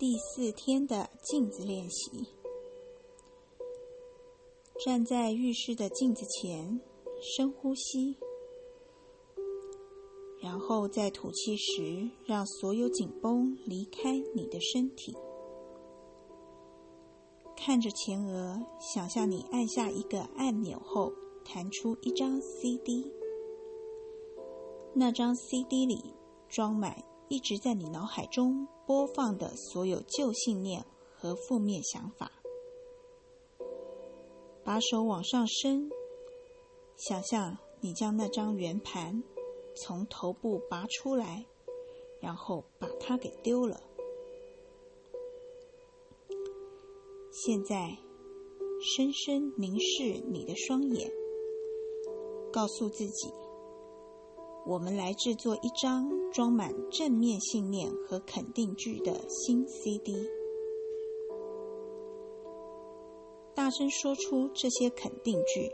[0.00, 2.26] 第四天的镜子练习。
[4.82, 6.80] 站在浴室的镜子前，
[7.20, 8.16] 深呼吸，
[10.40, 15.14] 然后在吐气时，让所有紧绷离开你的身体。
[17.54, 21.12] 看着前额，想象你按下一个按钮后，
[21.44, 23.12] 弹出一张 CD。
[24.94, 26.14] 那张 CD 里
[26.48, 30.84] 装满一直在你脑海中播放的所有旧信念
[31.14, 32.32] 和负面想法。
[34.64, 35.88] 把手往上伸，
[36.96, 39.22] 想象你将那张圆盘
[39.76, 41.46] 从头部拔出来，
[42.20, 43.80] 然后把它给丢了。
[47.30, 47.96] 现在，
[48.96, 51.08] 深深凝视你的双眼，
[52.52, 53.28] 告诉自己：
[54.70, 60.14] 我们来制作一张装满正面信念和肯定句的新 CD。
[63.52, 65.72] 大声说出这些肯定句：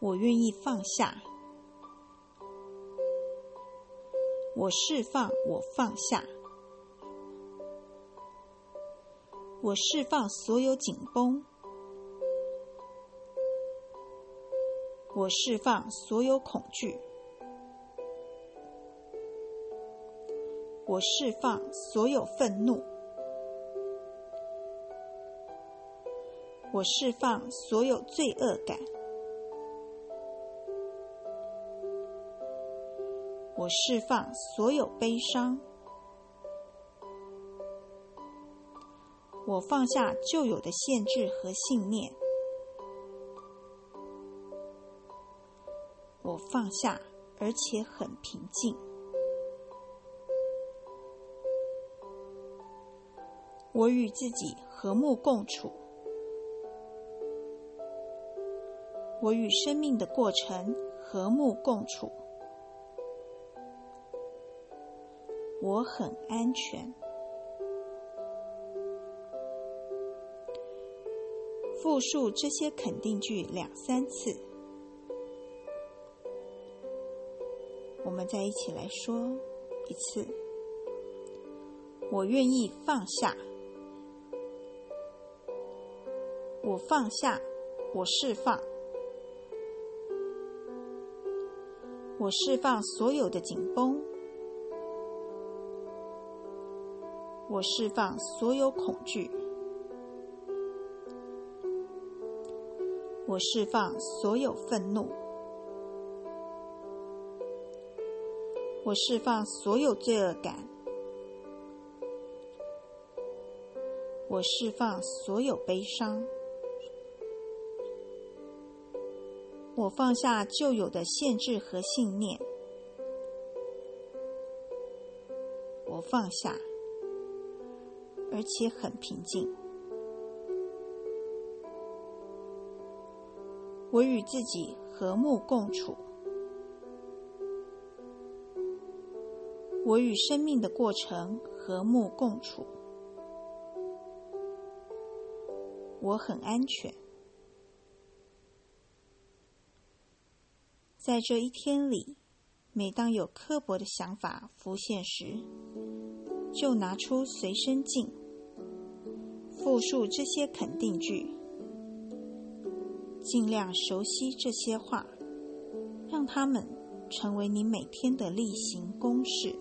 [0.00, 1.22] 我愿意放下，
[4.56, 6.24] 我释放，我放下。
[9.62, 11.44] 我释放所有紧绷，
[15.18, 16.96] 我释放所有恐惧，
[20.86, 22.80] 我释放所有愤怒，
[26.72, 28.78] 我释放所有罪恶感，
[33.56, 35.58] 我释放所有悲伤。
[39.48, 42.12] 我放下旧有的限制和信念，
[46.28, 47.00] 我放下，
[47.38, 48.76] 而且很平静。
[53.72, 55.72] 我与自己和睦共处，
[59.22, 62.12] 我与生命的过程和睦共处，
[65.62, 66.94] 我很安全。
[71.82, 74.30] 复述这些肯定句两三次，
[78.04, 79.14] 我们再一起来说
[79.88, 80.26] 一次。
[82.10, 83.36] 我愿意放下，
[86.62, 87.38] 我放下，
[87.94, 88.58] 我释放，
[92.18, 94.02] 我释放所有的紧绷，
[97.50, 99.30] 我释放所有恐惧。
[103.26, 105.06] 我释放所有愤怒，
[108.88, 110.66] 我释放所有罪恶感，
[114.30, 116.24] 我释放所有悲伤，
[119.76, 122.40] 我放下旧有的限制和信念，
[125.84, 126.56] 我放下，
[128.32, 129.54] 而且很平静。
[133.90, 135.94] 我与自己和睦共处，
[139.88, 142.66] 我与生命的过程和睦共处，
[146.02, 146.94] 我很安全。
[150.98, 152.18] 在这一天里，
[152.74, 155.42] 每当有刻薄的想法浮现时，
[156.52, 158.12] 就拿出随身镜，
[159.52, 161.34] 复述这些肯定句。
[163.22, 165.06] 尽量熟悉这些话，
[166.10, 166.62] 让他们
[167.08, 169.58] 成为你每天的例行公事。